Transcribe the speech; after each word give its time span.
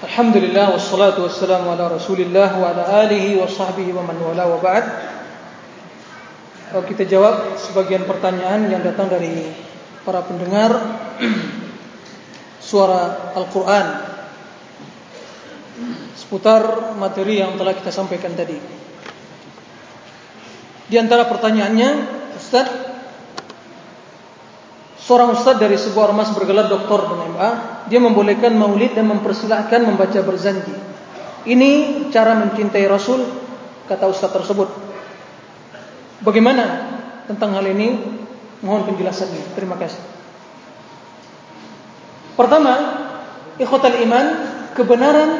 Alhamdulillah 0.00 0.72
wassalatu 0.72 1.28
wassalamu 1.28 1.76
ala 1.76 1.92
Rasulillah 1.92 2.56
wa 2.56 2.72
ala 2.72 3.04
alihi 3.04 3.36
wa 3.36 3.44
sahbihi 3.44 3.92
wa 3.92 4.00
man 4.00 4.16
wala 4.16 4.48
wa 4.48 4.56
ba'd. 4.56 4.84
Kita 6.88 7.04
jawab 7.04 7.60
sebagian 7.60 8.08
pertanyaan 8.08 8.72
yang 8.72 8.80
datang 8.80 9.12
dari 9.12 9.44
para 10.00 10.24
pendengar 10.24 10.72
suara 12.72 13.36
Al-Qur'an 13.36 13.86
seputar 16.16 16.96
materi 16.96 17.44
yang 17.44 17.60
telah 17.60 17.76
kita 17.76 17.92
sampaikan 17.92 18.32
tadi. 18.32 18.56
Di 20.88 20.96
antara 20.96 21.28
pertanyaannya, 21.28 21.90
Ustaz, 22.40 22.89
seorang 25.10 25.34
ustaz 25.34 25.58
dari 25.58 25.74
sebuah 25.74 26.14
ormas 26.14 26.30
bergelar 26.30 26.70
doktor 26.70 27.10
dengan 27.10 27.34
MA 27.34 27.50
dia 27.90 27.98
membolehkan 27.98 28.54
maulid 28.54 28.94
dan 28.94 29.10
mempersilahkan 29.10 29.82
membaca 29.82 30.22
berzanji. 30.22 30.70
Ini 31.50 31.70
cara 32.14 32.38
mencintai 32.38 32.86
Rasul, 32.86 33.26
kata 33.90 34.06
Ustaz 34.06 34.30
tersebut. 34.30 34.70
Bagaimana 36.22 36.62
tentang 37.26 37.58
hal 37.58 37.66
ini? 37.66 37.98
Mohon 38.62 38.94
penjelasannya. 38.94 39.58
Terima 39.58 39.74
kasih. 39.74 39.98
Pertama, 42.38 42.74
ikhwatal 43.58 43.98
iman, 44.06 44.26
kebenaran 44.78 45.30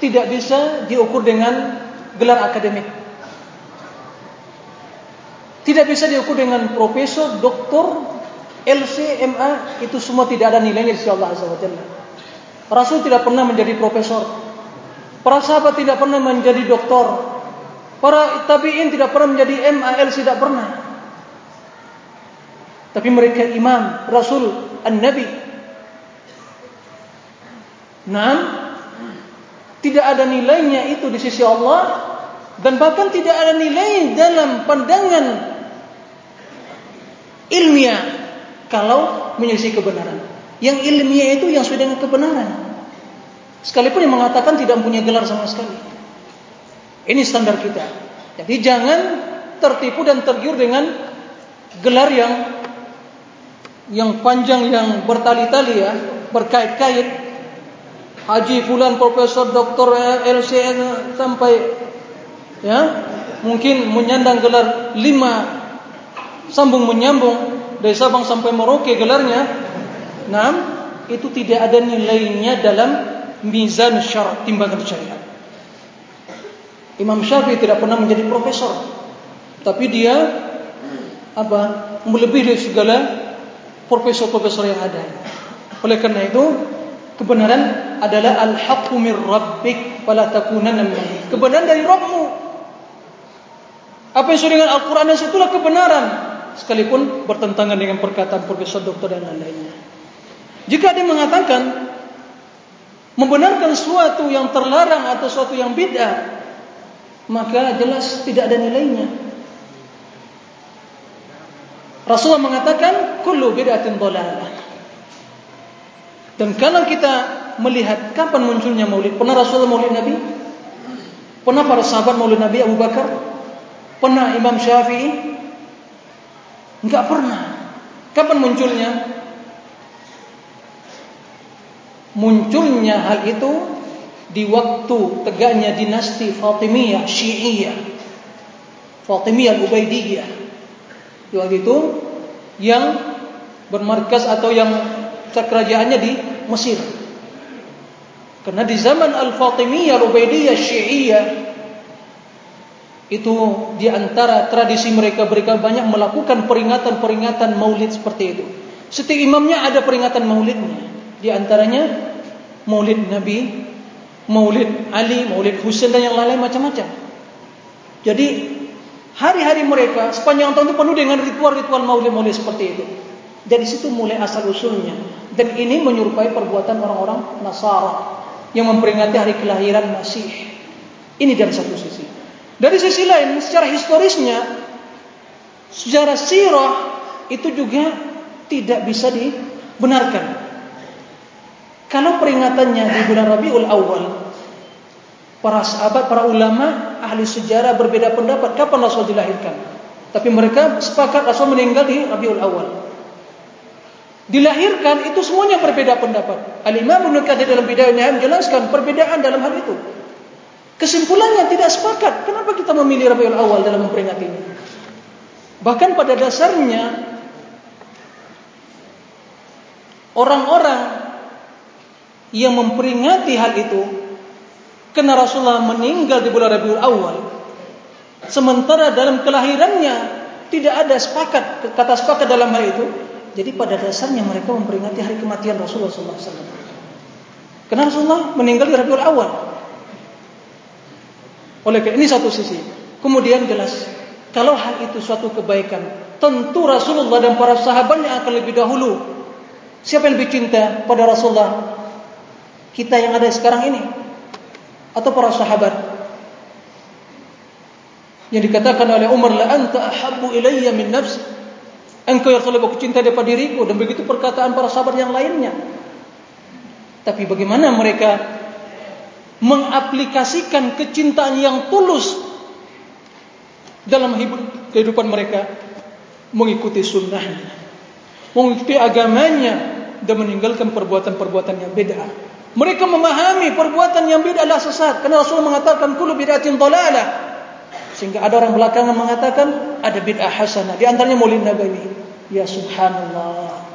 tidak 0.00 0.32
bisa 0.32 0.88
diukur 0.88 1.20
dengan 1.20 1.84
gelar 2.16 2.48
akademik. 2.48 2.88
Tidak 5.68 5.84
bisa 5.84 6.08
diukur 6.08 6.38
dengan 6.38 6.72
profesor, 6.72 7.42
doktor, 7.42 8.21
LC, 8.62 9.18
MA 9.26 9.82
itu 9.82 9.98
semua 9.98 10.30
tidak 10.30 10.54
ada 10.54 10.60
nilainya 10.62 10.94
di 10.94 10.98
sisi 10.98 11.10
Allah 11.10 11.34
Azza 11.34 11.46
wa 11.50 11.58
Jalla. 11.58 11.82
Rasul 12.72 13.02
tidak 13.02 13.26
pernah 13.26 13.42
menjadi 13.44 13.74
profesor. 13.76 14.22
Para 15.22 15.38
sahabat 15.42 15.78
tidak 15.78 15.98
pernah 15.98 16.18
menjadi 16.18 16.66
doktor. 16.66 17.36
Para 18.02 18.46
tabi'in 18.50 18.90
tidak 18.90 19.14
pernah 19.14 19.38
menjadi 19.38 19.70
MA, 19.76 19.90
LC 20.02 20.26
tidak 20.26 20.38
pernah. 20.42 20.68
Tapi 22.92 23.08
mereka 23.08 23.46
imam, 23.46 24.10
Rasul, 24.10 24.50
An-Nabi. 24.82 25.26
Nah, 28.10 28.36
tidak 29.82 30.04
ada 30.06 30.26
nilainya 30.26 30.90
itu 30.90 31.06
di 31.10 31.18
sisi 31.18 31.42
Allah 31.42 32.10
dan 32.62 32.78
bahkan 32.78 33.10
tidak 33.10 33.34
ada 33.34 33.58
nilai 33.58 34.14
dalam 34.14 34.66
pandangan 34.66 35.26
ilmiah 37.50 38.02
kalau 38.72 39.36
menyelisih 39.36 39.76
kebenaran. 39.76 40.24
Yang 40.64 40.88
ilmiah 40.88 41.36
itu 41.36 41.52
yang 41.52 41.60
sesuai 41.60 41.84
dengan 41.84 41.98
kebenaran. 42.00 42.48
Sekalipun 43.60 44.00
yang 44.00 44.16
mengatakan 44.16 44.56
tidak 44.56 44.80
punya 44.80 45.04
gelar 45.04 45.28
sama 45.28 45.44
sekali. 45.44 45.76
Ini 47.04 47.20
standar 47.20 47.60
kita. 47.60 47.84
Jadi 48.40 48.54
jangan 48.64 49.00
tertipu 49.60 50.02
dan 50.08 50.24
tergiur 50.24 50.56
dengan 50.56 50.88
gelar 51.84 52.08
yang 52.08 52.32
yang 53.92 54.24
panjang 54.24 54.72
yang 54.72 55.04
bertali-tali 55.04 55.74
ya, 55.76 55.92
berkait-kait. 56.32 57.20
Haji 58.22 58.62
fulan 58.70 59.02
profesor 59.02 59.50
doktor 59.50 59.98
LCN 60.22 61.10
sampai 61.18 61.52
ya, 62.62 62.80
mungkin 63.42 63.90
menyandang 63.90 64.38
gelar 64.38 64.94
lima 64.94 65.62
sambung 66.46 66.86
menyambung 66.86 67.61
dari 67.82 67.98
Sabang 67.98 68.22
sampai 68.22 68.54
Merauke 68.54 68.94
gelarnya, 68.94 69.42
enam 70.30 70.54
itu 71.10 71.26
tidak 71.34 71.66
ada 71.66 71.82
nilainya 71.82 72.62
dalam 72.62 72.90
mizan 73.42 73.98
syar 73.98 74.46
timbangan 74.46 74.78
syariat. 74.86 75.18
Imam 77.02 77.18
Syafi'i 77.26 77.58
tidak 77.58 77.82
pernah 77.82 77.98
menjadi 77.98 78.22
profesor, 78.30 78.86
tapi 79.66 79.90
dia 79.90 80.14
apa 81.34 81.60
melebihi 82.06 82.54
dari 82.54 82.60
segala 82.62 82.96
profesor-profesor 83.90 84.62
yang 84.62 84.78
ada. 84.78 85.02
Oleh 85.82 85.98
karena 85.98 86.22
itu, 86.30 86.42
kebenaran 87.18 87.98
adalah 87.98 88.46
al-haqqu 88.46 88.94
mir 88.94 89.18
rabbik 89.18 90.06
fala 90.06 90.30
takunanna 90.30 90.86
Kebenaran 91.34 91.66
dari 91.66 91.82
Rabbmu. 91.82 92.24
Apa 94.12 94.28
yang 94.28 94.38
sesuai 94.38 94.54
dengan 94.54 94.70
Al-Qur'an 94.70 95.08
dan 95.08 95.18
itulah 95.18 95.48
kebenaran 95.50 96.31
sekalipun 96.56 97.24
bertentangan 97.24 97.76
dengan 97.76 97.98
perkataan 97.98 98.44
profesor 98.44 98.84
doktor 98.84 99.12
dan 99.12 99.24
lain-lainnya. 99.24 99.72
Jika 100.68 100.94
dia 100.94 101.02
mengatakan 101.02 101.92
membenarkan 103.18 103.74
sesuatu 103.74 104.30
yang 104.30 104.54
terlarang 104.54 105.10
atau 105.18 105.26
sesuatu 105.26 105.54
yang 105.58 105.74
bid'ah, 105.74 106.42
maka 107.28 107.76
jelas 107.78 108.22
tidak 108.24 108.50
ada 108.50 108.56
nilainya. 108.60 109.06
Rasulullah 112.02 112.42
mengatakan 112.50 113.22
kullu 113.22 113.54
bid'atin 113.54 113.96
dhalalah. 113.96 114.50
Dan 116.36 116.58
kalau 116.58 116.82
kita 116.88 117.12
melihat 117.62 118.16
kapan 118.16 118.42
munculnya 118.42 118.88
Maulid, 118.88 119.14
pernah 119.14 119.36
Rasulullah 119.36 119.70
Maulid 119.70 119.92
Nabi? 119.94 120.14
Pernah 121.42 121.62
para 121.66 121.82
sahabat 121.82 122.18
Maulid 122.18 122.38
Nabi 122.42 122.62
Abu 122.62 122.74
Bakar? 122.78 123.06
Pernah 124.02 124.34
Imam 124.34 124.58
Syafi'i? 124.58 125.31
Enggak 126.82 127.04
pernah. 127.06 127.42
Kapan 128.12 128.38
munculnya? 128.42 128.90
Munculnya 132.12 132.96
hal 133.00 133.24
itu 133.24 133.52
di 134.34 134.44
waktu 134.50 134.98
tegaknya 135.24 135.72
dinasti 135.78 136.34
Fatimiyah 136.34 137.08
Syi'iyah. 137.08 137.76
Fatimiyah 139.08 139.62
Ubaidiyah. 139.64 140.28
Di 141.32 141.34
waktu 141.40 141.64
itu 141.64 141.76
yang 142.60 143.00
bermarkas 143.72 144.28
atau 144.28 144.52
yang 144.52 144.68
kerajaannya 145.32 145.98
di 146.02 146.12
Mesir. 146.50 146.76
Karena 148.42 148.66
di 148.66 148.76
zaman 148.76 149.14
Al-Fatimiyah 149.14 150.02
Ubaidiyah 150.02 150.58
Syi'iyah 150.58 151.24
itu 153.12 153.34
di 153.76 153.92
antara 153.92 154.48
tradisi 154.48 154.88
mereka 154.88 155.28
mereka 155.28 155.60
banyak 155.60 155.84
melakukan 155.84 156.48
peringatan-peringatan 156.48 157.60
Maulid 157.60 157.92
seperti 157.92 158.24
itu. 158.32 158.44
Setiap 158.88 159.20
imamnya 159.20 159.68
ada 159.68 159.84
peringatan 159.84 160.24
Maulidnya. 160.24 160.80
Di 161.20 161.28
antaranya 161.28 162.12
Maulid 162.64 163.12
Nabi, 163.12 163.68
Maulid 164.32 164.88
Ali, 164.96 165.28
Maulid 165.28 165.60
Husain 165.60 165.92
dan 165.92 166.08
yang 166.08 166.16
lain-lain 166.16 166.40
macam-macam. 166.40 166.88
Jadi 168.02 168.26
hari-hari 169.20 169.62
mereka 169.68 170.08
sepanjang 170.16 170.56
tahun 170.56 170.72
itu 170.72 170.76
penuh 170.80 170.94
dengan 170.96 171.18
ritual-ritual 171.20 171.84
Maulid-Maulid 171.84 172.32
seperti 172.32 172.64
itu. 172.72 172.84
Dari 173.44 173.66
situ 173.68 173.92
mulai 173.92 174.16
asal 174.22 174.48
usulnya. 174.48 174.94
Dan 175.32 175.56
ini 175.56 175.80
menyerupai 175.80 176.32
perbuatan 176.32 176.76
orang-orang 176.80 177.40
Nasara 177.40 178.20
yang 178.52 178.68
memperingati 178.68 179.16
hari 179.16 179.34
kelahiran 179.40 179.96
Masih. 179.96 180.28
Ini 181.16 181.32
dari 181.32 181.52
satu 181.52 181.72
sisi. 181.76 182.11
Dari 182.62 182.78
sisi 182.78 183.02
lain, 183.02 183.42
secara 183.42 183.66
historisnya, 183.66 184.38
secara 185.66 186.14
sirah 186.14 186.94
itu 187.26 187.50
juga 187.58 187.90
tidak 188.46 188.86
bisa 188.86 189.10
dibenarkan. 189.10 190.38
Kalau 191.90 192.22
peringatannya 192.22 192.86
di 192.86 193.00
bulan 193.10 193.26
Rabiul 193.34 193.66
Awal, 193.66 194.02
para 195.42 195.66
sahabat, 195.66 196.06
para 196.06 196.22
ulama, 196.30 196.96
ahli 197.02 197.26
sejarah 197.26 197.74
berbeda 197.74 198.14
pendapat 198.14 198.54
kapan 198.54 198.78
Rasul 198.78 199.10
dilahirkan. 199.10 199.58
Tapi 200.14 200.30
mereka 200.30 200.78
sepakat 200.78 201.26
Rasul 201.26 201.50
meninggal 201.50 201.82
di 201.90 202.06
Rabiul 202.06 202.38
Awal. 202.38 202.68
Dilahirkan 204.30 205.10
itu 205.10 205.18
semuanya 205.26 205.58
berbeda 205.58 205.98
pendapat. 205.98 206.62
Al-Imam 206.62 207.10
dalam 207.10 207.66
bidayahnya 207.66 208.22
menjelaskan 208.22 208.70
perbedaan 208.70 209.18
dalam 209.18 209.42
hal 209.42 209.52
itu. 209.58 209.74
Kesimpulannya 210.80 211.48
tidak 211.52 211.70
sepakat. 211.70 212.26
Kenapa 212.26 212.56
kita 212.58 212.74
memilih 212.74 213.12
Rabiul 213.12 213.36
Awal 213.36 213.62
dalam 213.62 213.86
memperingatinya? 213.86 214.40
Bahkan 215.62 215.94
pada 215.94 216.18
dasarnya 216.18 216.82
orang-orang 220.18 220.80
yang 222.34 222.56
memperingati 222.56 223.34
hal 223.38 223.52
itu 223.54 223.82
karena 224.92 225.16
Rasulullah 225.16 225.62
meninggal 225.62 226.24
di 226.24 226.34
bulan 226.34 226.50
Rabiul 226.50 226.80
Awal 226.80 227.16
sementara 228.26 228.90
dalam 228.92 229.22
kelahirannya 229.22 230.20
tidak 230.50 230.74
ada 230.84 230.96
sepakat 230.98 231.72
kata 231.76 231.94
sepakat 231.96 232.26
dalam 232.26 232.50
hal 232.50 232.64
itu 232.66 232.84
jadi 233.32 233.50
pada 233.56 233.80
dasarnya 233.80 234.20
mereka 234.20 234.52
memperingati 234.52 235.00
hari 235.00 235.16
kematian 235.16 235.56
Rasulullah 235.56 235.88
wasallam. 235.88 236.46
Karena 237.72 237.88
Rasulullah 237.88 238.36
meninggal 238.36 238.68
di 238.68 238.76
Rabiul 238.76 239.00
Awal. 239.00 239.30
Oleh 241.62 241.80
karena 241.82 242.02
ini 242.02 242.06
satu 242.10 242.28
sisi. 242.28 242.58
Kemudian 243.02 243.46
jelas, 243.50 243.86
kalau 244.30 244.54
hal 244.54 244.82
itu 244.86 245.02
suatu 245.02 245.30
kebaikan, 245.34 245.82
tentu 246.22 246.66
Rasulullah 246.66 247.18
dan 247.18 247.34
para 247.34 247.58
sahabatnya 247.58 248.22
akan 248.22 248.32
lebih 248.38 248.54
dahulu. 248.54 248.98
Siapa 249.82 250.06
yang 250.06 250.14
lebih 250.18 250.30
cinta 250.30 250.86
pada 250.86 251.06
Rasulullah? 251.10 251.78
Kita 252.72 252.94
yang 252.96 253.18
ada 253.18 253.26
sekarang 253.28 253.74
ini 253.74 253.82
atau 254.92 255.10
para 255.12 255.32
sahabat 255.32 255.72
yang 258.32 258.42
dikatakan 258.44 258.88
oleh 258.88 259.08
Umar 259.12 259.32
la 259.32 259.46
anta 259.48 259.92
ahabbu 259.92 260.32
ilayya 260.32 260.72
min 260.72 260.88
nafsi 260.88 261.20
engkau 262.08 262.32
yang 262.32 262.44
lebih 262.44 262.72
aku 262.72 262.78
cinta 262.80 263.04
daripada 263.04 263.28
diriku 263.28 263.64
dan 263.68 263.76
begitu 263.76 264.04
perkataan 264.08 264.56
para 264.56 264.68
sahabat 264.72 264.96
yang 264.96 265.12
lainnya 265.12 265.52
tapi 267.04 267.28
bagaimana 267.28 267.72
mereka 267.76 268.40
mengaplikasikan 269.42 270.78
kecintaan 270.78 271.42
yang 271.42 271.56
tulus 271.68 272.14
dalam 273.82 274.14
hidup 274.14 274.70
kehidupan 274.70 275.10
mereka 275.10 275.50
mengikuti 276.30 276.86
sunnahnya 276.86 277.62
mengikuti 278.32 278.74
agamanya 278.76 279.54
dan 280.02 280.16
meninggalkan 280.18 280.72
perbuatan-perbuatan 280.74 281.56
yang 281.62 281.72
beda. 281.72 282.00
Mereka 282.52 282.84
memahami 282.84 283.56
perbuatan 283.56 284.04
yang 284.08 284.20
beda 284.20 284.44
adalah 284.44 284.60
sesat. 284.60 285.00
Karena 285.00 285.24
Rasul 285.24 285.40
mengatakan 285.40 285.96
kullu 285.96 286.16
bid'atin 286.16 286.60
dhalalah 286.60 287.32
sehingga 287.96 288.24
ada 288.24 288.44
orang 288.44 288.56
belakangan 288.56 288.92
mengatakan 288.92 289.48
ada 289.80 289.98
bid'ah 290.00 290.28
hasanah. 290.28 290.76
Di 290.76 290.84
antaranya 290.84 291.16
Maulid 291.16 291.44
Nabawi. 291.44 291.84
Ya 292.28 292.44
subhanallah. 292.44 293.72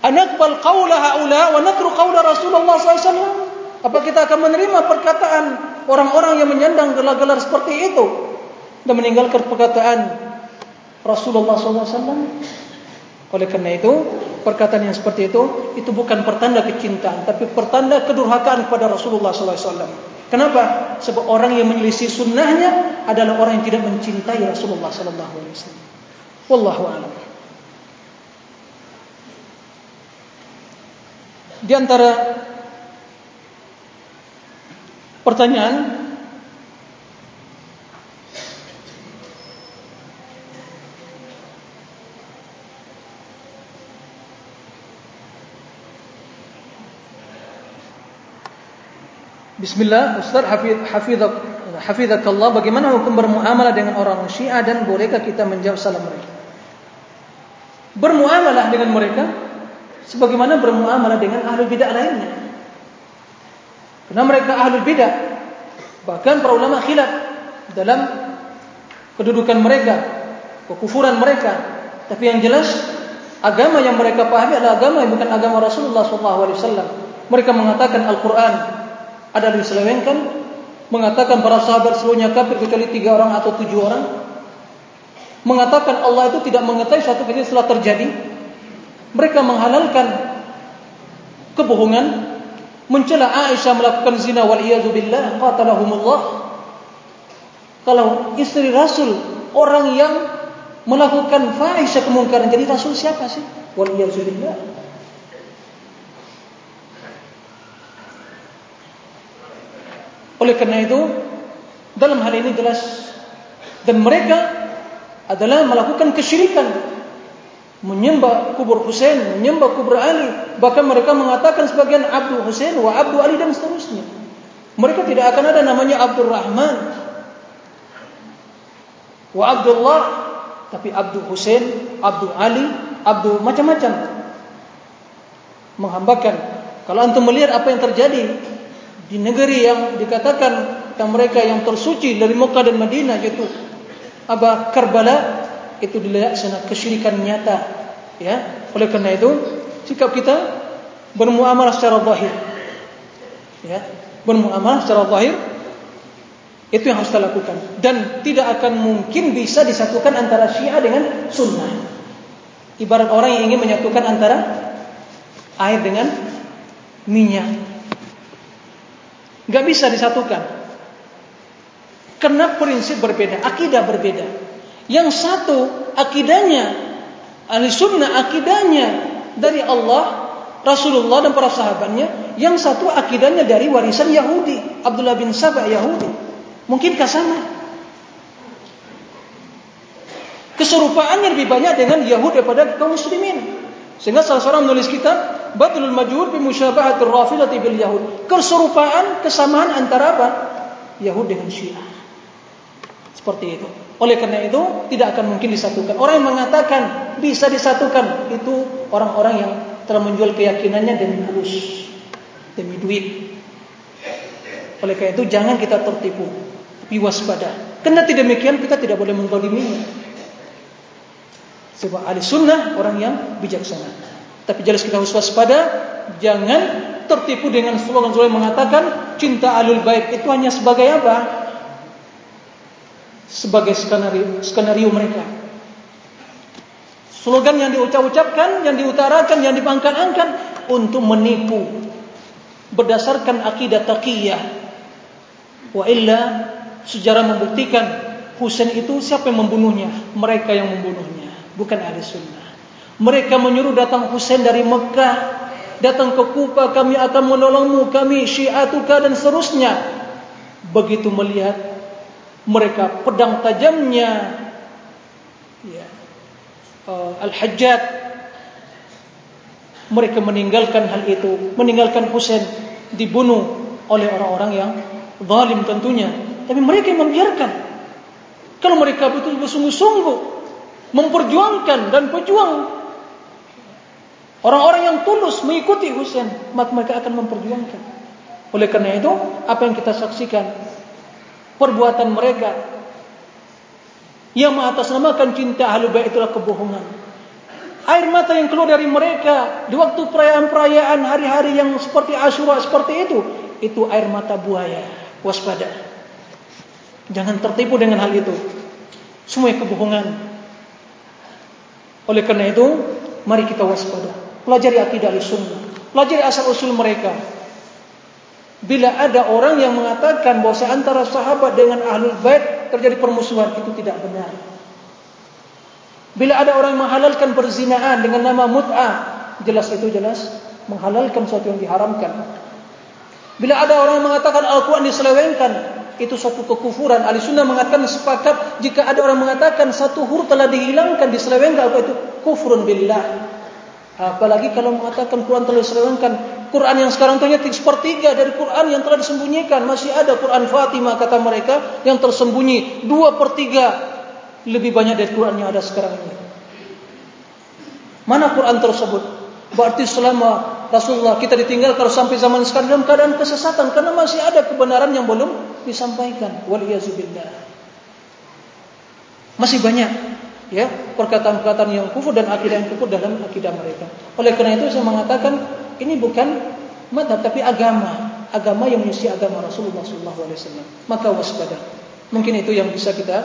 Anaqbal 0.00 0.64
qawla 0.64 0.96
haula 0.96 1.42
wa 1.56 1.60
natru 1.60 1.92
qawla 1.92 2.24
Rasulullah 2.24 2.76
SAW 2.80 3.49
apa 3.80 3.98
kita 4.04 4.28
akan 4.28 4.38
menerima 4.50 4.80
perkataan 4.84 5.44
orang-orang 5.88 6.44
yang 6.44 6.48
menyandang 6.48 6.92
gelar-gelar 6.92 7.40
seperti 7.40 7.92
itu 7.92 8.04
dan 8.84 8.94
meninggalkan 8.96 9.44
perkataan 9.48 9.98
Rasulullah 11.00 11.56
SAW 11.56 12.28
oleh 13.30 13.46
kerana 13.46 13.70
itu 13.72 13.92
perkataan 14.44 14.90
yang 14.90 14.96
seperti 14.96 15.32
itu 15.32 15.72
itu 15.80 15.90
bukan 15.92 16.26
pertanda 16.26 16.60
kecintaan 16.66 17.24
tapi 17.24 17.48
pertanda 17.48 18.04
kedurhakaan 18.04 18.68
kepada 18.68 18.92
Rasulullah 18.92 19.32
SAW 19.32 19.88
kenapa? 20.28 20.96
sebab 21.00 21.24
orang 21.24 21.56
yang 21.56 21.68
menyelisih 21.70 22.12
sunnahnya 22.12 23.02
adalah 23.08 23.40
orang 23.40 23.60
yang 23.60 23.64
tidak 23.64 23.82
mencintai 23.86 24.44
Rasulullah 24.44 24.92
SAW 24.92 25.88
Wallahu 26.50 26.82
a'lam. 26.82 27.12
Di 31.62 31.72
antara 31.78 32.10
pertanyaan 35.30 36.02
Bismillah, 49.60 50.24
Ustaz 50.24 50.48
Hafidh 50.48 50.88
Hafidhak 50.88 51.32
Hafidhakallah, 51.84 52.56
bagaimana 52.56 52.96
hukum 52.96 53.12
bermuamalah 53.12 53.76
dengan 53.76 54.00
orang 54.00 54.24
Syiah 54.32 54.64
dan 54.64 54.88
bolehkah 54.88 55.20
kita 55.20 55.44
menjawab 55.44 55.76
salam 55.76 56.00
mereka? 56.00 56.28
Bermuamalah 57.92 58.72
dengan 58.72 58.88
mereka 58.88 59.28
sebagaimana 60.08 60.56
bermuamalah 60.64 61.20
dengan 61.20 61.44
ahli 61.44 61.68
bidah 61.68 61.92
lainnya. 61.92 62.49
Karena 64.10 64.26
mereka 64.26 64.58
ahli 64.58 64.82
bidah, 64.82 65.12
bahkan 66.02 66.42
para 66.42 66.50
ulama 66.58 66.82
khilaf 66.82 67.10
dalam 67.78 68.10
kedudukan 69.14 69.62
mereka, 69.62 69.94
kekufuran 70.66 71.22
mereka. 71.22 71.54
Tapi 72.10 72.26
yang 72.26 72.42
jelas 72.42 72.90
agama 73.38 73.78
yang 73.78 73.94
mereka 73.94 74.26
pahami 74.26 74.58
adalah 74.58 74.82
agama 74.82 75.06
yang 75.06 75.14
bukan 75.14 75.30
agama 75.30 75.62
Rasulullah 75.62 76.02
SAW. 76.02 76.90
Mereka 77.30 77.54
mengatakan 77.54 78.02
Al-Quran 78.10 78.54
ada 79.30 79.48
diselewengkan, 79.54 80.16
mengatakan 80.90 81.38
para 81.38 81.62
sahabat 81.62 82.02
seluruhnya 82.02 82.34
kafir 82.34 82.58
kecuali 82.58 82.90
tiga 82.90 83.14
orang 83.14 83.30
atau 83.38 83.54
tujuh 83.62 83.78
orang, 83.78 84.02
mengatakan 85.46 86.02
Allah 86.02 86.34
itu 86.34 86.50
tidak 86.50 86.66
mengetahui 86.66 87.06
satu 87.06 87.22
kejadian 87.30 87.46
setelah 87.46 87.70
terjadi, 87.78 88.10
mereka 89.14 89.38
menghalalkan 89.46 90.06
kebohongan 91.54 92.06
mencela 92.90 93.30
Aisyah 93.30 93.72
melakukan 93.78 94.18
zina 94.18 94.42
wal 94.42 94.58
iyadu 94.58 94.90
billah 94.90 95.38
qatalahumullah. 95.38 96.20
Kalau 97.86 98.36
istri 98.36 98.74
Rasul 98.74 99.14
orang 99.54 99.94
yang 99.94 100.14
melakukan 100.84 101.54
fahisha 101.54 102.02
kemungkaran 102.02 102.50
jadi 102.50 102.66
Rasul 102.66 102.92
siapa 102.98 103.30
sih? 103.30 103.46
Wal 103.78 103.94
iyadu 103.94 104.20
billah 104.26 104.80
oleh 110.40 110.56
kerana 110.56 110.80
itu 110.82 110.98
dalam 111.94 112.24
hal 112.24 112.32
ini 112.32 112.56
jelas 112.56 112.80
dan 113.84 114.00
mereka 114.00 114.38
adalah 115.28 115.68
melakukan 115.68 116.16
kesyirikan 116.16 116.89
menyembah 117.80 118.60
kubur 118.60 118.84
Husain, 118.84 119.40
menyembah 119.40 119.72
kubur 119.72 119.96
Ali, 119.96 120.28
bahkan 120.60 120.84
mereka 120.84 121.16
mengatakan 121.16 121.64
sebagian 121.64 122.04
Abdul 122.04 122.44
Husain 122.44 122.76
wa 122.76 122.92
Abdul 122.92 123.24
Ali 123.24 123.40
dan 123.40 123.56
seterusnya. 123.56 124.04
Mereka 124.76 125.08
tidak 125.08 125.32
akan 125.32 125.44
ada 125.48 125.60
namanya 125.64 125.96
Abdul 126.04 126.28
Rahman 126.28 126.76
wa 129.32 129.44
Abdullah, 129.48 130.00
tapi 130.68 130.92
Abdul 130.92 131.24
Husain, 131.32 131.62
Abdul 132.04 132.36
Ali, 132.36 132.64
Abdul 133.00 133.40
macam-macam. 133.40 133.92
Menghambakan. 135.80 136.36
Kalau 136.84 137.00
antum 137.00 137.24
melihat 137.24 137.56
apa 137.56 137.72
yang 137.72 137.80
terjadi 137.80 138.22
di 139.08 139.16
negeri 139.16 139.64
yang 139.64 139.80
dikatakan 139.96 140.52
yang 141.00 141.08
mereka 141.08 141.40
yang 141.40 141.64
tersuci 141.64 142.20
dari 142.20 142.36
Mekah 142.36 142.62
dan 142.68 142.76
Madinah 142.76 143.16
yaitu 143.24 143.48
Aba 144.28 144.68
Karbala 144.70 145.48
itu 145.80 145.96
dilaksanakan 146.00 146.68
kesyirikan 146.68 147.16
nyata 147.20 147.56
ya. 148.20 148.36
Oleh 148.76 148.86
karena 148.86 149.16
itu 149.16 149.28
sikap 149.88 150.12
kita 150.12 150.36
bermuamalah 151.16 151.74
secara 151.74 152.04
zahir 152.04 152.32
ya. 153.66 153.80
Bermuamalah 154.28 154.84
secara 154.84 155.08
zahir 155.08 155.34
itu 156.70 156.84
yang 156.86 157.02
harus 157.02 157.10
kita 157.10 157.20
lakukan. 157.24 157.56
Dan 157.82 158.22
tidak 158.22 158.60
akan 158.60 158.72
mungkin 158.78 159.34
bisa 159.34 159.66
disatukan 159.66 160.14
antara 160.14 160.46
Syiah 160.54 160.78
dengan 160.78 161.32
Sunnah. 161.32 161.72
Ibarat 162.78 163.10
orang 163.10 163.36
yang 163.36 163.42
ingin 163.50 163.60
menyatukan 163.60 164.04
antara 164.06 164.38
air 165.60 165.80
dengan 165.82 166.06
minyak. 167.10 167.48
Enggak 169.50 169.64
bisa 169.66 169.90
disatukan. 169.90 170.62
Karena 172.20 172.54
prinsip 172.60 173.00
berbeda 173.00 173.40
akidah 173.42 173.82
berbeda 173.88 174.49
yang 174.90 175.06
satu 175.14 175.70
akidahnya. 175.94 176.90
Ahli 177.46 177.70
sunnah 177.70 178.26
akidahnya 178.26 178.86
dari 179.38 179.62
Allah 179.62 180.34
Rasulullah 180.66 181.22
dan 181.22 181.32
para 181.32 181.46
sahabatnya. 181.46 182.34
Yang 182.34 182.66
satu 182.66 182.90
akidahnya 182.90 183.46
dari 183.46 183.70
warisan 183.70 184.10
Yahudi. 184.10 184.82
Abdullah 184.82 185.14
bin 185.14 185.30
Sabah 185.30 185.70
Yahudi. 185.70 186.10
Mungkinkah 186.66 187.06
sama? 187.06 187.38
Keserupaannya 190.58 191.38
lebih 191.38 191.46
banyak 191.46 191.78
dengan 191.78 192.02
Yahudi 192.02 192.42
daripada 192.42 192.74
kaum 192.74 192.98
muslimin. 192.98 193.62
Sehingga 194.02 194.26
salah 194.26 194.42
seorang 194.42 194.66
menulis 194.66 194.90
kitab 194.90 195.16
Batlul 195.54 195.92
Majhur 195.92 196.34
bi 196.34 196.42
Musyabahatir 196.42 197.06
Rafidhah 197.06 197.46
bil 197.46 197.78
Yahud. 197.78 198.02
Keserupaan 198.26 199.22
kesamaan 199.22 199.70
antara 199.70 200.18
apa? 200.18 200.28
Yahudi 201.00 201.32
dengan 201.38 201.48
Syiah 201.48 201.99
seperti 203.14 203.58
itu 203.60 203.68
oleh 204.00 204.16
karena 204.16 204.48
itu 204.48 204.88
tidak 204.88 205.12
akan 205.12 205.36
mungkin 205.36 205.52
disatukan. 205.52 205.92
Orang 206.00 206.24
yang 206.24 206.26
mengatakan 206.32 206.82
bisa 207.20 207.52
disatukan 207.52 208.32
itu 208.32 208.88
orang-orang 208.88 209.34
yang 209.36 209.52
telah 209.84 210.00
menjual 210.00 210.32
keyakinannya 210.32 210.96
demi 210.96 211.20
halus, 211.28 211.84
demi 212.56 212.80
duit. 212.80 213.36
Oleh 214.80 214.96
karena 214.96 215.12
itu 215.12 215.28
jangan 215.28 215.60
kita 215.60 215.84
tertipu, 215.84 216.24
tapi 216.80 216.96
waspada. 216.96 217.76
Karena 217.84 218.08
tidak 218.08 218.24
demikian 218.24 218.56
kita 218.56 218.80
tidak 218.80 218.96
boleh 218.96 219.12
mengkodiminya. 219.12 219.84
Sebab 221.76 222.00
ahli 222.00 222.24
sunnah 222.24 222.80
orang 222.80 222.96
yang 222.96 223.14
bijaksana. 223.44 223.88
Tapi 224.48 224.64
jelas 224.64 224.80
kita 224.80 224.96
harus 224.96 225.12
waspada, 225.12 225.58
jangan 226.24 226.88
tertipu 227.04 227.52
dengan 227.52 227.76
slogan-slogan 227.76 228.32
mengatakan 228.32 229.16
cinta 229.20 229.60
alul 229.60 229.84
baik 229.84 230.08
itu 230.16 230.24
hanya 230.32 230.48
sebagai 230.48 230.88
apa? 230.88 231.39
Sebagai 233.30 233.78
skenario, 233.78 234.42
skenario 234.42 234.90
mereka. 234.90 235.22
Slogan 237.14 237.62
yang 237.62 237.70
diucap-ucapkan, 237.70 238.66
yang 238.66 238.74
diutarakan, 238.74 239.38
yang 239.44 239.54
dibangkan-angkan 239.54 240.28
untuk 240.66 241.04
menipu 241.06 241.62
berdasarkan 242.74 243.46
akidah 243.46 243.86
taqiyah. 243.86 244.42
Wa 245.70 245.86
illa 245.86 246.18
sejarah 246.82 247.22
membuktikan 247.30 248.10
Husain 248.40 248.72
itu 248.72 249.04
siapa 249.04 249.28
yang 249.28 249.44
membunuhnya? 249.46 249.92
Mereka 250.16 250.48
yang 250.50 250.72
membunuhnya, 250.72 251.28
bukan 251.60 251.76
ahli 251.76 252.00
sunnah. 252.00 252.56
Mereka 252.96 253.36
menyuruh 253.36 253.76
datang 253.76 254.08
Husain 254.10 254.40
dari 254.40 254.64
Mekah 254.64 255.40
datang 255.80 256.12
ke 256.12 256.24
Kufa 256.36 256.76
kami 256.76 256.96
akan 256.96 257.24
menolongmu 257.36 257.88
kami 257.88 258.28
syiatuka 258.28 259.00
dan 259.00 259.16
seterusnya 259.16 259.72
begitu 260.76 261.08
melihat 261.08 261.56
mereka 262.48 263.04
pedang 263.04 263.44
tajamnya. 263.44 264.40
Ya. 265.66 265.86
Uh, 266.88 267.12
al-hajjat 267.20 267.80
mereka 269.92 270.18
meninggalkan 270.22 270.88
hal 270.88 271.02
itu 271.04 271.52
meninggalkan 271.58 272.08
Husain 272.08 272.40
dibunuh 272.94 273.58
oleh 273.90 274.06
orang-orang 274.08 274.50
yang 274.54 274.70
zalim 275.20 275.60
tentunya. 275.66 276.08
Tapi 276.46 276.60
mereka 276.62 276.94
membiarkan. 276.94 277.50
Kalau 278.60 278.76
mereka 278.76 279.12
betul 279.12 279.36
bersungguh-sungguh 279.40 280.40
memperjuangkan 280.90 281.94
dan 281.94 282.10
pejuang 282.10 282.66
orang-orang 284.42 284.82
yang 284.90 284.96
tulus 285.06 285.44
mengikuti 285.46 285.92
Husain 285.94 286.26
maka 286.56 286.70
mereka 286.74 286.98
akan 287.04 287.24
memperjuangkan. 287.24 287.80
Oleh 288.50 288.66
karena 288.66 288.98
itu 288.98 289.10
apa 289.46 289.60
yang 289.62 289.74
kita 289.78 289.94
saksikan 289.94 290.69
perbuatan 291.60 292.08
mereka 292.08 292.50
yang 294.32 294.56
mengatasnamakan 294.56 295.36
cinta 295.36 295.68
ahli 295.68 295.92
bait 295.92 296.08
itulah 296.08 296.32
kebohongan 296.32 297.00
air 297.90 298.06
mata 298.12 298.36
yang 298.38 298.46
keluar 298.46 298.70
dari 298.70 298.86
mereka 298.86 299.66
di 299.66 299.74
waktu 299.74 300.00
perayaan-perayaan 300.10 301.00
hari-hari 301.02 301.58
yang 301.58 301.74
seperti 301.80 302.14
Asyura 302.14 302.62
seperti 302.62 303.08
itu, 303.08 303.18
itu 303.64 303.80
air 303.90 304.06
mata 304.06 304.38
buaya. 304.38 304.84
Waspada. 305.20 305.68
Jangan 307.12 307.42
tertipu 307.44 307.76
dengan 307.76 308.00
hal 308.00 308.14
itu. 308.14 308.32
Semua 309.28 309.52
kebohongan. 309.52 310.16
Oleh 312.08 312.22
karena 312.24 312.48
itu, 312.48 312.64
mari 313.28 313.44
kita 313.44 313.66
waspada. 313.66 314.08
Pelajari 314.48 314.80
akidah 314.80 315.12
sunnah. 315.20 315.60
Pelajari 315.92 316.24
asal 316.24 316.48
usul 316.48 316.72
mereka. 316.72 317.12
Bila 318.60 318.92
ada 318.92 319.24
orang 319.32 319.56
yang 319.56 319.72
mengatakan 319.72 320.44
bahawa 320.44 320.66
antara 320.68 321.02
sahabat 321.08 321.56
dengan 321.56 321.80
ahlul 321.80 322.12
bait 322.20 322.68
terjadi 322.68 323.00
permusuhan, 323.00 323.56
itu 323.56 323.72
tidak 323.80 323.96
benar. 324.04 324.28
Bila 326.12 326.36
ada 326.36 326.52
orang 326.60 326.76
menghalalkan 326.76 327.32
perzinaan 327.32 328.04
dengan 328.04 328.20
nama 328.20 328.44
mut'ah, 328.44 328.92
jelas 329.48 329.72
itu 329.72 329.88
jelas 329.88 330.44
menghalalkan 330.68 331.24
sesuatu 331.24 331.48
yang 331.48 331.56
diharamkan. 331.56 332.12
Bila 333.40 333.64
ada 333.64 333.80
orang 333.80 334.04
yang 334.04 334.06
mengatakan 334.12 334.44
Al-Quran 334.44 334.84
diselewengkan, 334.84 335.52
itu 335.96 336.16
satu 336.16 336.44
kekufuran. 336.44 337.00
Ahli 337.04 337.20
sunnah 337.20 337.48
mengatakan 337.48 337.84
sepakat 337.88 338.60
jika 338.60 338.84
ada 338.84 339.00
orang 339.00 339.20
mengatakan 339.20 339.72
satu 339.72 340.04
huruf 340.04 340.28
telah 340.28 340.48
dihilangkan, 340.48 341.08
diselewengkan, 341.08 341.72
itu? 341.80 341.94
Kufrun 342.20 342.68
billah. 342.68 343.39
Apalagi 344.00 344.56
kalau 344.56 344.80
mengatakan 344.80 345.28
Quran 345.28 345.44
telah 345.44 345.60
diselewengkan. 345.60 346.12
Quran 346.50 346.76
yang 346.82 346.90
sekarang 346.90 347.20
itu 347.20 347.52
sepertiga 347.52 348.16
dari 348.16 348.32
Quran 348.34 348.72
yang 348.72 348.82
telah 348.82 348.98
disembunyikan. 348.98 349.62
Masih 349.68 349.92
ada 349.92 350.16
Quran 350.16 350.48
Fatimah 350.48 350.96
kata 350.96 351.20
mereka 351.20 351.84
yang 351.84 352.00
tersembunyi. 352.00 352.88
Dua 352.88 353.20
per 353.20 353.36
tiga 353.36 353.66
lebih 354.48 354.72
banyak 354.72 354.96
dari 354.96 355.12
Quran 355.12 355.36
yang 355.44 355.52
ada 355.52 355.60
sekarang 355.60 355.94
ini. 356.00 356.16
Mana 358.08 358.32
Quran 358.32 358.56
tersebut? 358.58 359.02
Berarti 359.54 359.84
selama 359.86 360.64
Rasulullah 360.72 361.20
kita 361.20 361.36
ditinggal 361.36 361.76
kalau 361.76 361.92
sampai 361.92 362.16
zaman 362.16 362.42
sekarang 362.42 362.72
dalam 362.72 362.84
keadaan 362.88 363.14
kesesatan 363.20 363.70
karena 363.70 363.94
masih 363.94 364.18
ada 364.18 364.48
kebenaran 364.48 364.90
yang 364.90 365.04
belum 365.06 365.62
disampaikan. 365.68 366.42
Waliyazubillah. 366.50 367.30
Masih 369.38 369.62
banyak 369.62 370.09
ya 370.50 370.66
perkataan-perkataan 370.98 371.70
yang 371.70 371.88
kufur 371.94 372.10
dan 372.10 372.26
akidah 372.26 372.60
yang 372.60 372.68
kufur 372.68 372.90
dalam 372.90 373.22
akidah 373.22 373.54
mereka. 373.54 373.86
Oleh 374.18 374.34
karena 374.34 374.58
itu 374.58 374.70
saya 374.74 374.84
mengatakan 374.84 375.38
ini 375.78 375.96
bukan 375.96 376.26
mata 376.90 377.22
tapi 377.22 377.40
agama, 377.40 378.26
agama 378.34 378.66
yang 378.66 378.82
mengisi 378.82 379.06
agama 379.06 379.40
Rasulullah 379.40 379.86
SAW. 379.86 380.90
Maka 380.90 381.08
waspada. 381.14 381.56
Mungkin 382.10 382.42
itu 382.42 382.50
yang 382.50 382.68
bisa 382.74 382.90
kita 382.90 383.22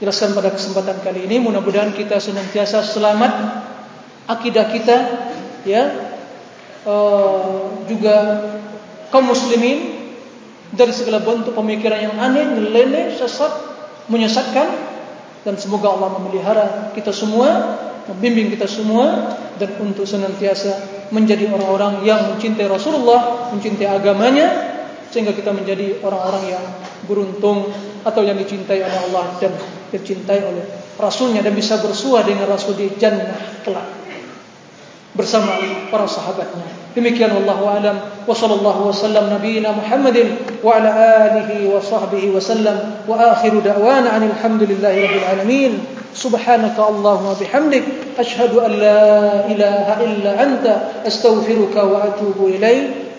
jelaskan 0.00 0.36
pada 0.36 0.52
kesempatan 0.52 1.00
kali 1.04 1.28
ini 1.28 1.40
mudah-mudahan 1.40 1.92
kita 1.92 2.16
senantiasa 2.16 2.80
selamat 2.84 3.32
akidah 4.32 4.64
kita 4.72 4.96
ya 5.68 5.92
uh, 6.88 7.84
juga 7.84 8.16
kaum 9.12 9.28
muslimin 9.28 10.00
dari 10.72 10.94
segala 10.94 11.20
bentuk 11.20 11.52
pemikiran 11.52 11.98
yang 11.98 12.16
aneh, 12.16 12.46
nyeleneh, 12.46 13.18
sesat, 13.18 13.50
menyesatkan 14.06 14.89
dan 15.44 15.56
semoga 15.56 15.92
Allah 15.92 16.20
memelihara 16.20 16.66
kita 16.92 17.12
semua 17.12 17.76
membimbing 18.10 18.50
kita 18.52 18.66
semua 18.66 19.36
dan 19.60 19.76
untuk 19.78 20.08
senantiasa 20.08 21.04
menjadi 21.14 21.52
orang-orang 21.52 22.02
yang 22.02 22.32
mencintai 22.34 22.66
Rasulullah 22.66 23.52
mencintai 23.54 23.86
agamanya 23.86 24.48
sehingga 25.10 25.34
kita 25.34 25.50
menjadi 25.50 26.00
orang-orang 26.02 26.54
yang 26.54 26.64
beruntung 27.04 27.70
atau 28.06 28.22
yang 28.24 28.38
dicintai 28.38 28.80
oleh 28.80 28.98
Allah 29.10 29.26
dan 29.42 29.52
dicintai 29.90 30.40
oleh 30.40 30.64
Rasulnya 30.96 31.42
dan 31.44 31.52
bisa 31.52 31.80
bersuah 31.82 32.22
dengan 32.24 32.46
Rasul 32.48 32.78
di 32.78 32.86
Jannah 32.96 33.60
kelak 33.66 33.88
bersama 35.16 35.58
para 35.90 36.06
sahabatnya. 36.06 36.79
Demikian 36.90 37.30
Allah 37.30 37.58
alam 37.78 37.96
wa 38.26 38.34
sallallahu 38.34 38.90
wa 38.90 38.94
sallam 38.94 39.30
nabiyina 39.30 39.70
Muhammadin 39.70 40.58
wa 40.62 40.74
ala 40.74 40.90
alihi 41.30 41.70
wa 41.70 41.78
sahbihi 41.78 42.34
wa 42.34 42.42
sallam 42.42 43.06
wa 43.06 43.14
akhiru 43.34 43.62
da'wana 43.62 44.10
anil 44.18 44.34
hamdulillahi 44.34 45.06
rabbil 45.06 45.28
alamin. 45.30 45.72
Subhanaka 46.10 46.82
Allahumma 46.82 47.38
bihamdik 47.38 48.18
ashhadu 48.18 48.58
an 48.66 48.74
la 48.74 49.46
ilaha 49.46 50.02
illa 50.02 50.30
anta 50.34 51.06
astaghfiruka 51.06 51.86
wa 51.86 52.10
atubu 52.10 52.50
ilaik. 52.50 53.10